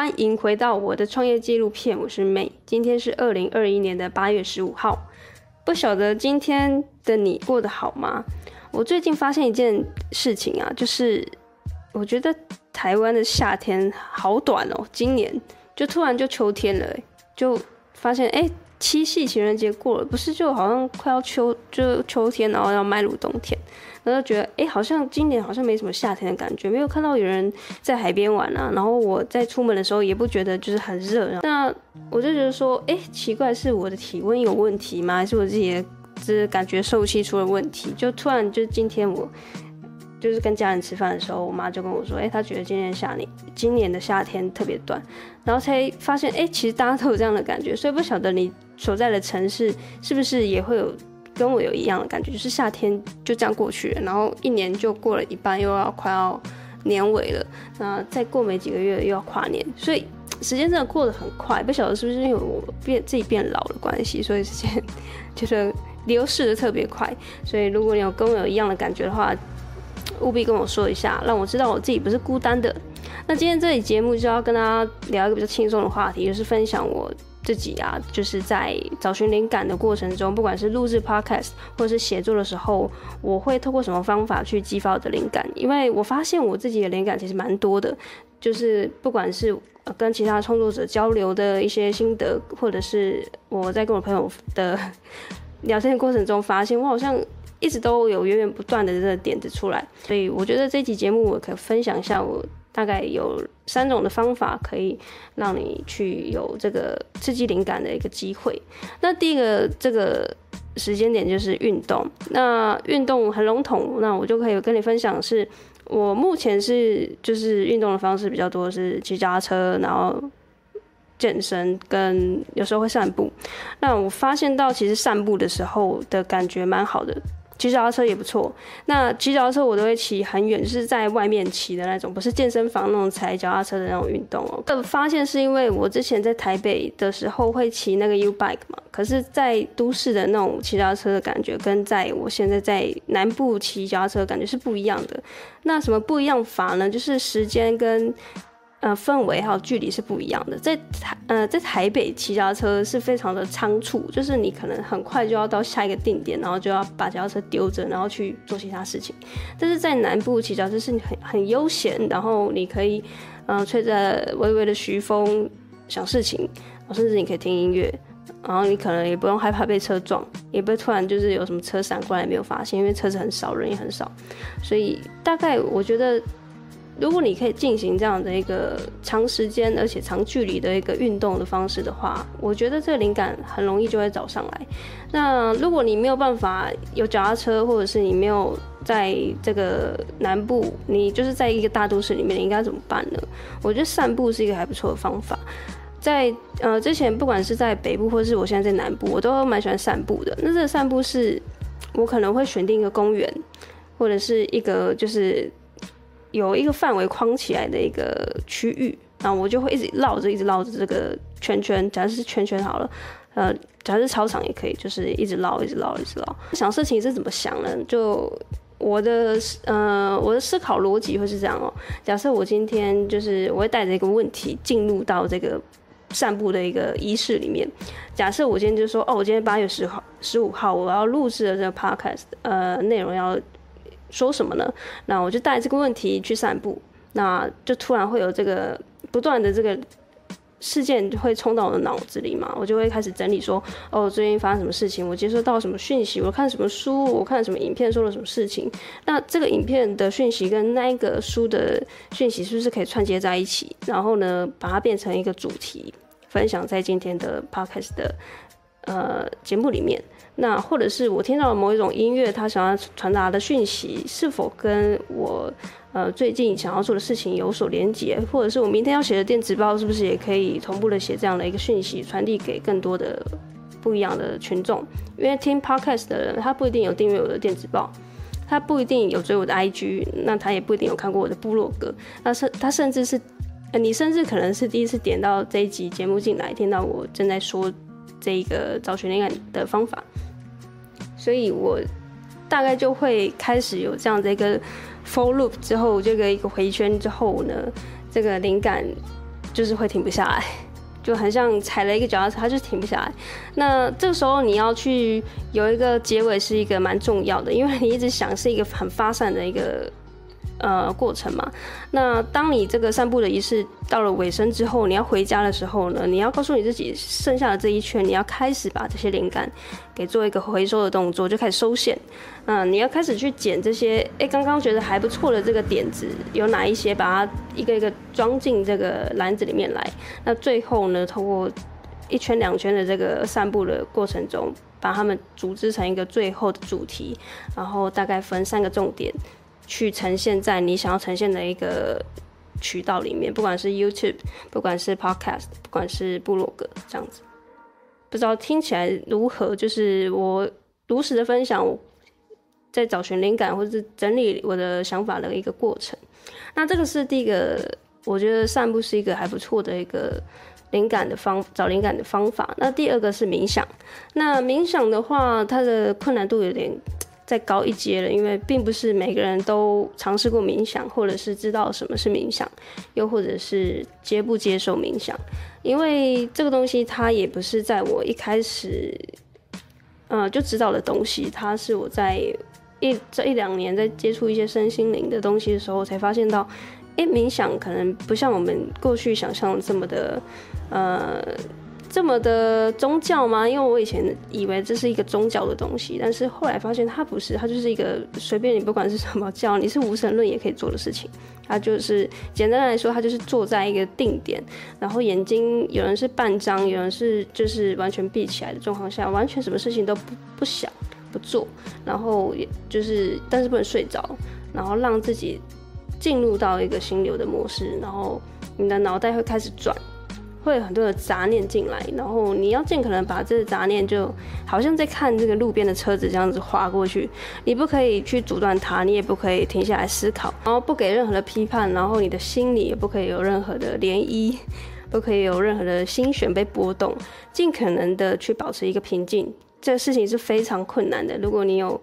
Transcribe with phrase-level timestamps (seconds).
[0.00, 2.50] 欢迎回到我的创业纪录片，我是 May。
[2.64, 4.98] 今天是二零二一年的八月十五号，
[5.62, 8.24] 不晓得今天的你过得好吗？
[8.72, 11.28] 我最近发现一件事情啊，就是
[11.92, 12.34] 我觉得
[12.72, 15.38] 台湾的夏天好短哦，今年
[15.76, 16.96] 就突然就秋天了，
[17.36, 17.60] 就
[17.92, 18.48] 发现哎。
[18.80, 23.56] 七夕情人节过了，不是就好像快要秋，就秋天，然后要迈入冬天，
[24.02, 28.72] 然后觉得，哎、好像今年好像没什么夏天的感觉，没有看到有人在海边玩啊。
[28.74, 31.72] 然后我在出门的时候也不觉得就是很热，那
[32.10, 35.16] 我就觉得说，哎、奇怪，是我的体温有问题吗？
[35.16, 35.84] 还是我自己
[36.16, 37.92] 就是感觉受气出了问题？
[37.96, 39.28] 就突然就今天我。
[40.20, 45.02] 就是跟家人吃饭的时候，我妈就跟我说：“哎、她觉得今年夏天，今年的夏天特别短。”
[45.42, 47.74] 然后才发现，哎、其实大家都有这样的感觉。
[47.74, 50.94] 所以不晓得你所在的城市是不是也会有
[51.34, 56.38] 跟我有一样的感觉，就是夏天就这样过去了，然后一年就过了一半，又要快要
[56.84, 57.46] 年尾了。
[57.78, 60.04] 那再过没几个月又要跨年，所以
[60.42, 61.62] 时间真的过得很快。
[61.62, 64.82] 不晓得是不是因为我变自己变老的关系，所以时间
[65.34, 65.72] 就是
[66.06, 67.10] 流逝的特别快。
[67.44, 69.34] 所以如果你有跟我有一样的感觉的话，
[70.20, 72.74] 务必跟我说一下，让我知道我自己不是孤单的。
[73.26, 77.12] 那今天这期节目就要跟大家聊一个比较轻松的话题，就是分享我
[77.44, 85.48] 自己啊，就是在找寻灵感的过程中，不管是录制 podcast 或者是写作的时候，我会透过什么方法去激发我的灵感？
[85.54, 87.96] 因为我发现我自己的灵感其实蛮多的，
[88.40, 89.56] 就是不管是
[89.96, 94.78] 跟其他创作者交流的一些心得，或者是我在跟我朋友的
[95.62, 97.16] 聊天的过程中发现，我好像。
[97.60, 104.98] 一直都有源源不断的这个点子出来，所以我觉得这期节目我可以分享一下，我大概有三种的方法可以
[105.34, 108.60] 让你去有这个刺激灵感的一个机会。
[109.00, 110.34] 那第一个这个
[110.76, 115.46] 时间点就是运动，那运动很笼统，那我就可以跟你分享是，
[115.84, 120.22] 我目前是就是运动的方式比较多是骑家车，然后
[121.18, 123.30] 健身跟有时候会散步。
[123.80, 127.20] 那我发现到其实散步的时候的感觉蛮好的。
[127.60, 128.50] 骑脚踏车也不错。
[128.86, 134.62] 那骑脚踏车我都会骑很远，就是在外面骑的那种，不是健身房那种踩脚踏车的那种运动哦。
[134.66, 145.22] 这发现是因为我之前在台北的时候会骑那个 U bike 嘛，可是，在都市的那种骑脚踏车的感觉，跟在我现在在南部骑脚踏车的感觉是不一样的。
[145.64, 146.88] 那什么不一样法呢？
[146.88, 148.14] 就是时间跟。
[148.80, 150.58] 呃，氛围还有距离是不一样的。
[150.58, 159.14] 在台呃，在台北骑脚踏车是非常的仓促，就是你可能很快就要到下一个定点，然后就要把脚踏车丢着，然后去做其他事情。
[159.58, 163.04] 但是在南部骑脚踏车是很很悠闲，然后你可以、
[163.44, 165.48] 呃、吹着微微的徐风
[165.86, 166.48] 想事情，
[166.92, 167.92] 甚至你可以听音乐，
[168.42, 174.10] 然后你可能也不用害怕被车撞，也不会突然就是有什么车闪过来没有发现，因为车子很少，人也很少，
[174.62, 176.18] 所以大概我觉得。
[177.00, 184.66] 如果你可以进行这样的一个长时间而且长距离的一个运动的方式的话，我觉得这个灵感很容易就会找上来。
[185.10, 193.18] 那如果你没有办法有脚踏车，或者是你没有在这个南部，你就是在一个大都市里面，你应该怎么办呢？
[193.62, 195.38] 我觉得散步是一个还不错的方法。
[196.00, 200.36] 在呃之前，不管是在北部，或是我现在在南部，我都蛮喜欢散步的。
[200.42, 201.40] 那这个散步是
[201.94, 203.34] 我可能会选定一个公园，
[203.96, 205.50] 或者是一个就是。
[206.32, 211.90] 有一个范围框起来的一个区域，然后我就会一直绕着，一直绕着这个圈圈。
[211.90, 212.90] 假设是圈圈好了，
[213.34, 213.52] 呃，
[213.82, 216.36] 假设是操场也可以，就是一直绕，一直绕，一直绕。
[216.52, 217.76] 想事情是怎么想呢？
[217.88, 218.32] 就
[218.78, 221.72] 我的呃，我的思考逻辑会是这样哦。
[222.02, 225.60] 假设我今天就是我会带着一个问题进入到这个
[226.10, 227.68] 散步的一个仪式里面。
[228.14, 233.36] 假设我今天就说，哦，我今天八月十号、十五号我要录制的这个 podcast，呃，内容要。
[234.10, 234.72] 说什么呢？
[235.06, 236.80] 那我就带这个问题去散步，
[237.12, 239.78] 那就突然会有这个不断的这个
[240.60, 248.70] 事件会冲到我的脑子里嘛，我就会开始整理说，哦，最近发生什么事情，我接收到什么讯息，我看什么书，我看什么影片，说了什么事情。
[249.06, 251.82] 那这个影片的讯息跟那个书的
[252.12, 253.74] 讯息是不是可以串接在一起？
[253.86, 255.94] 然后呢，把它变成一个主题，
[256.28, 258.14] 分享在今天的 podcast 的
[258.82, 260.02] 呃节目里面。
[260.36, 265.52] 那或者是我听到了某一种音乐，它想要传达的讯息是否跟我
[265.92, 273.20] 呃最近想要做的事情有所连结，或者是我明天要写的电子报是不是也可以同步的写这样的一个讯息，传递给更多的
[273.82, 274.82] 不一样的群众？
[275.18, 277.92] 因为听 podcast 的人，他不一定有订阅我的电子报，
[278.48, 281.92] 他不一定有追我的 IG，那他也不一定有看过我的部落格，
[282.22, 283.20] 那是他甚至是
[283.74, 287.70] 你甚至可能是第一次点到这一集节目进来，听到我正在说
[288.18, 290.02] 这一个找寻灵感的方法。
[291.16, 291.78] 所以我
[292.48, 294.58] 大概就会开始有这样的一个
[295.06, 297.54] for loop 之后，这个一个回圈之后呢，
[298.10, 298.84] 这个灵感
[299.52, 300.42] 就是会停不下来，
[301.02, 303.12] 就很像踩了一个脚踏车，它就停不下来。
[303.54, 305.22] 那这个时候你要去
[305.52, 309.92] 有一个结尾，是一个蛮重要的，因为你一直想是一个很发散的一个。
[310.58, 311.50] 呃，过程嘛。
[311.90, 319.50] 那当你这个散步的仪式到了尾声之后，你要回家的时候呢，你要告诉你自己，剩下的这一圈，你要开始把这些灵感
[319.94, 321.98] 给做一个回收的动作，就开始收线。
[322.44, 329.90] 嗯，你要开始去捡这些，哎，刚刚觉得还不错的这个点子有哪一些，把它一个一个装进这个篮子里面来。
[330.24, 331.50] 那最后呢，通过
[332.10, 337.16] 一圈两圈的这个散步的过程中，把它们组织成一个最后的主题，
[337.56, 339.10] 然后大概分三个重点。
[339.70, 342.04] 去呈现在你想要呈现的一个
[342.60, 344.16] 渠道里面，不管是 YouTube，
[344.50, 347.20] 不管是 Podcast，不管是部落格这样子，
[348.10, 349.54] 不知道听起来如何？
[349.54, 350.50] 就是我
[350.88, 351.64] 如实的分享，
[352.72, 355.96] 在找寻灵感或者是整理我的想法的一个过程。
[356.56, 357.56] 那这个是第一个，
[358.06, 360.20] 我觉得散步是一个还不错的一个
[360.72, 362.52] 灵感的方，找灵感的方法。
[362.56, 363.64] 那第二个是冥想。
[364.14, 366.76] 那冥想的话，它的困难度有点。
[367.30, 372.50] 再高一阶了，因为并不是每个人都尝试过冥想，或者是知道什么是冥想，
[372.94, 375.16] 又或者是接不接受冥想。
[375.62, 378.92] 因为这个东西它也不是在我一开始，
[380.08, 382.20] 呃，就知道的东西，它是我在
[382.80, 386.44] 一这一两年在接触一些身心灵的东西的时候，才发现到，
[386.96, 390.20] 诶，冥想可能不像我们过去想象这么的，
[390.70, 391.24] 呃。
[391.90, 393.48] 这么的宗教吗？
[393.48, 401.10] 因为我以前以为这是一个宗教的东西，但是后来发现它不是，它就是一个随便你不管是什么教，你是无神论也可以做的事情。
[401.48, 404.40] 它就是简单来说，它就是坐在一个定点，
[404.78, 410.70] 然后眼睛有人是半张，有人是就是完全闭起来的状况下，完全什么事情都不不想
[411.10, 411.44] 不做，
[411.84, 414.08] 然后也就是但是不能睡着，
[414.52, 415.40] 然后让自己
[415.98, 418.22] 进入到一个心流的模式，然后
[418.56, 419.76] 你的脑袋会开始转。
[420.42, 424.10] 会有很多的杂念进来，然后你要尽可能把这个杂念就
[424.46, 427.08] 好像在看这个路边的车子这样子划过去，
[427.44, 434.36] 你不可以去阻断它，你也不可以停下来思考，然后不给任何的批判，然后你的心里也不可以有任何的涟漪，
[434.90, 436.96] 不可以有任何的心弦被波动，
[437.32, 439.32] 尽可能的去保持一个平静。
[439.60, 441.18] 这个事情是非常困难的。
[441.18, 441.78] 如果你有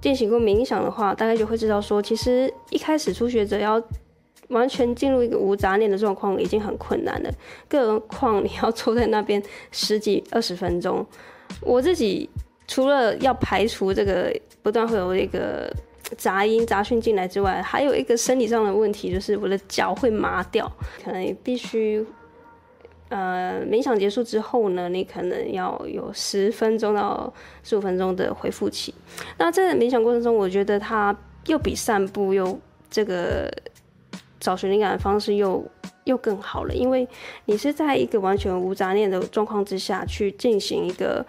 [0.00, 3.82] 进行过冥想的话，大概就会知道说，其实一开始初学者要。
[4.50, 7.30] 完全进入一个无杂念的状况已经很困难了，
[7.68, 9.42] 更何况你要坐在那边
[9.72, 11.04] 十几二十分钟。
[11.60, 12.28] 我自己
[12.68, 14.32] 除了要排除这个
[14.62, 15.72] 不断会有一个
[16.16, 20.70] 杂音杂讯进来之外，还有一个生理上的问题，就是我的脚会麻掉。
[21.04, 22.04] 可能必须
[23.08, 27.32] 呃冥想结束之后呢，你可能要有十分钟到
[27.62, 28.94] 十五分钟的恢复期。
[29.38, 31.16] 那在冥想过程中，我觉得它
[31.46, 32.58] 又比散步又
[32.90, 33.48] 这个。
[34.40, 35.62] 找寻灵感的方式又
[36.04, 37.06] 又更好了，因为
[37.44, 41.24] 你是在一个完全无杂念的状况之下去进行一个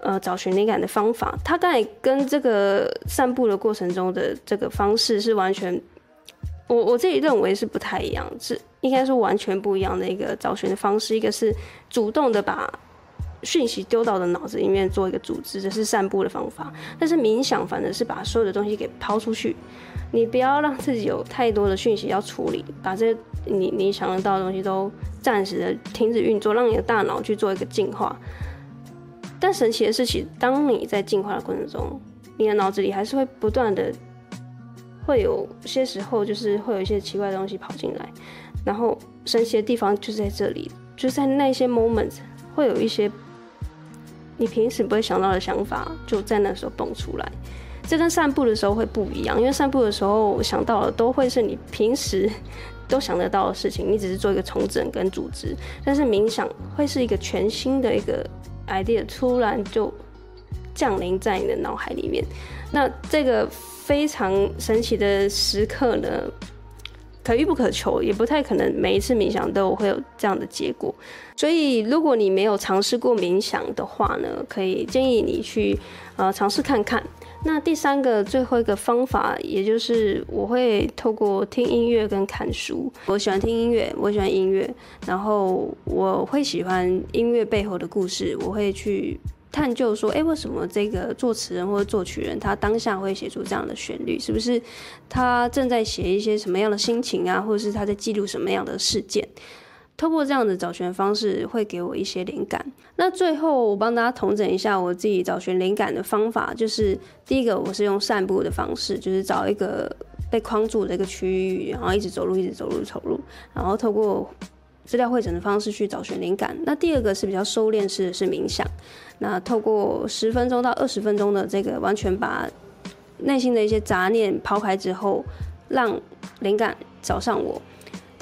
[0.00, 1.38] 呃找寻灵感的方法。
[1.44, 5.80] 它当然跟这个散步的过程中的这个方式是完全，
[6.66, 11.14] 我我自己认为是不太一样，是应该是完全不一样的一个找寻的方式。
[11.14, 11.54] 一个是
[11.90, 12.72] 主动的把
[13.42, 16.72] 讯息丢到的脑子里面做一个组织，这是散步的方法。
[16.98, 19.54] 但是冥想反而是把所有的东西给抛出去。
[20.12, 24.88] 你不要让自己有太多的讯息要处理，把这些你你想得到的东西都
[25.20, 28.14] 暂时的停止运作，让你的大脑去做一个净化。
[29.40, 32.00] 但神奇的事情，当你在净化的过程中，
[32.36, 33.90] 你的脑子里还是会不断的
[35.04, 38.08] 会有些时候，就是会有一些奇怪的东西跑进来。
[38.64, 42.12] 然后神奇的地方就在这里，就在那些 moment
[42.54, 43.10] 会有一些
[44.36, 47.32] 你平时不会想到的想法，就在那时候蹦出来。
[47.86, 52.30] 这跟散步的时候会不一样，因为散步的时候想到的都会是你平时
[52.88, 55.54] 都想得到的事情，你只是做一个重整跟组织。
[55.84, 58.24] 但是冥想会是一个全新的一个
[58.68, 59.92] idea，突然就
[60.74, 62.24] 降临在你的脑海里面。
[62.70, 66.08] 那这个非常神奇的时刻呢，
[67.24, 70.94] 可遇不可求，也不太可能每一次冥想都会有这样的结果。
[71.36, 75.78] 所以，如果你没有尝试过冥想的话呢，可以建议你去
[76.16, 77.02] 呃尝试看看。
[77.44, 82.90] 那第三个最后一个方法，也就是我会透过听音乐跟看书。
[83.06, 84.72] 我喜欢听音乐，我喜欢音乐，
[85.06, 88.36] 然后我会喜欢音乐背后的故事。
[88.42, 89.18] 我会去
[89.50, 94.18] 探究说，诶，为什么这个作词人或者作曲人他当下会写出这样的旋律？
[94.18, 94.62] 是不是
[95.08, 99.28] 他正在写一些什么样的心情啊，或者是他在记录什么样的事件？
[99.96, 102.64] 透过这样的找寻方式，会给我一些灵感。
[102.96, 109.94] 那最后，我帮大家统整一下我自己找寻灵感的方法，就是第一个，我是用散步的方式，就是找一个
[110.30, 113.20] 被框住的一个区域，然后一直走路，一直走路，走路，
[113.54, 114.28] 然后透过
[114.84, 116.56] 资料汇整的方式去找寻灵感。
[116.64, 118.66] 那第二个是比较收敛式的是冥想，
[119.20, 122.48] 那透过十分钟到二十分钟的这个完全把
[123.18, 125.24] 内心的一些杂念抛开之后，
[125.68, 126.00] 让
[126.40, 127.62] 灵感找上我。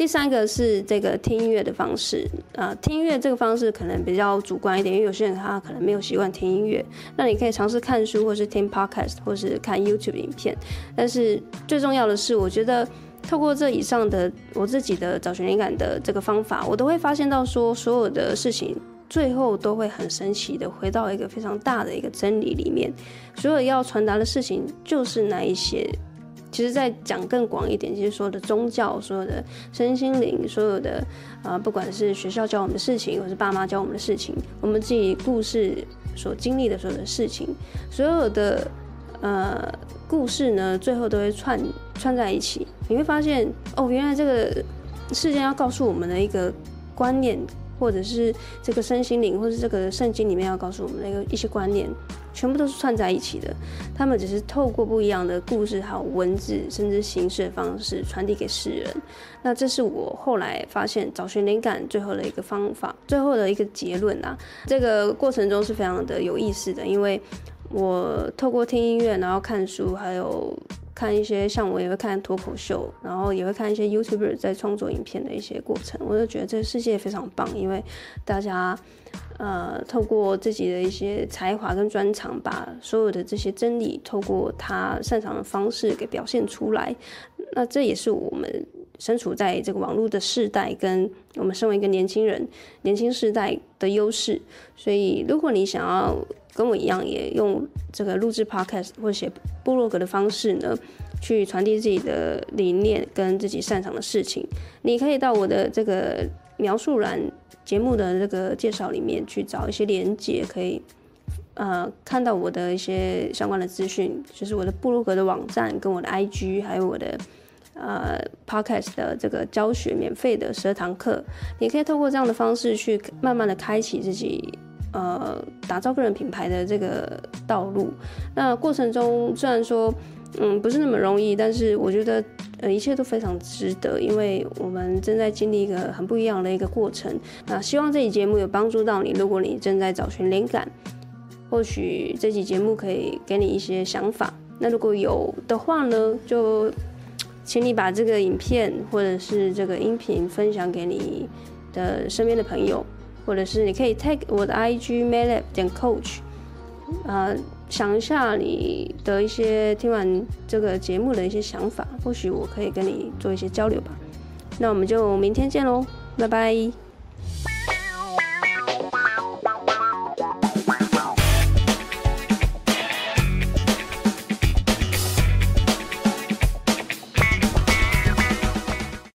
[0.00, 6.82] 第三个是这个听音乐的方式，呃，听音乐这个方式可能比较主观一点，因为有些人他可能没有习惯听音乐。
[7.18, 10.56] 那你可以尝试看书，或是听 podcast，或是看 YouTube 影片。
[10.96, 11.38] 但是
[11.68, 12.88] 最重要的是，我觉得
[13.22, 18.74] 透过这以上的我自己的找寻灵感的这个方法，我都会发现到说，所有的事情
[19.06, 22.90] 最后都会很神奇的回到一个非常大的一个真理里面。
[23.36, 25.86] 所有要传达的事情就是那一些。
[26.50, 29.42] 其实，再讲更广一点，其实所有的宗教、所有的
[29.72, 31.04] 身心灵、所有的
[31.42, 35.84] 啊、呃，不管是学校教我们的事情，或是爸妈教我们的事情，我们自己故事
[36.16, 37.48] 所经历的所有的事情，
[37.90, 38.70] 所有的
[39.20, 39.72] 呃
[40.08, 41.60] 故事呢，最后都会串
[41.94, 42.66] 串在一起。
[42.88, 44.64] 你会发现，哦，原来这个
[45.12, 46.52] 事件要告诉我们的一个
[46.94, 47.38] 观念，
[47.80, 48.32] 或者是
[48.62, 51.88] 这个身心灵，或者是这个圣经里面要告诉我们的一个一些观念。
[52.32, 53.52] 全部都是串在一起的，
[53.92, 58.88] 他们只是透过不一样的故事、还有文字，甚至形式的方式传递给世人。
[59.42, 64.38] 那这是我后来发现找寻灵感最后的一个方法，最后的一个结论啊。
[64.68, 67.20] 这个过程中是非常的有意思的，因为
[67.68, 70.56] 我透过听音乐，然后看书，还有。
[71.00, 77.82] 看一些像我也会看脱口秀，然后也会看一些 YouTuber 在创作影片的一些过程，我就觉得这个世界非常棒，因为
[78.22, 78.78] 大家
[79.38, 86.94] 呃透过自己的一些才华跟专长，把所有的这些真理透过他擅长的方式给表现出来。
[87.52, 88.66] 那这也是我们
[89.00, 92.46] 身处在这个网络的世代，跟我们身为一个年轻人、
[92.82, 94.40] 年轻世代的优势。
[94.76, 96.16] 所以，如果你想要，
[96.52, 99.30] 跟我一样，也用这个录制 podcast 或写
[99.64, 100.76] 部落格的方式呢，
[101.22, 104.46] 去传递自己的理念跟自己擅长的事情。
[104.82, 107.20] 你可以到我的这个描述栏
[107.64, 110.82] 节目的这个介绍里面去找一些连接，可以
[111.54, 117.16] 呃看到我的一些相关的资讯，就是我的部落格的网站跟我的 IG，还有我的
[117.80, 121.24] 呃 podcast 的这个教学免费的十二堂课。
[121.58, 124.58] 你可以透过这样的方式去慢慢的开启自己。
[124.92, 127.92] 呃，打造个人品牌的这个道路，
[128.34, 129.94] 那过程中虽然说，
[130.40, 132.24] 嗯，不是那么容易，但是我觉得，
[132.60, 137.16] 呃，一切都非常值得，因为我们正在经历一个很不一样的一个过程。
[137.46, 139.12] 那希望这期节目有帮助到你。
[139.12, 140.68] 如果你正在找寻灵感，
[141.48, 144.34] 或许这期节目可以给你一些想法。
[144.58, 146.68] 那如果有的话呢，就
[147.50, 151.28] 请你把这个影片或者是这个音频分享给你
[151.72, 152.86] 的身边的朋友。
[153.26, 156.18] 或者是你可以 tag 我的 IG maylab 点 coach，
[157.04, 157.36] 呃，
[157.68, 163.90] 想一下你的一些听完这个节目的一些想法，或许我可以跟你做一些交流吧。
[164.58, 165.84] 那我们就明天见喽，
[166.16, 166.70] 拜拜。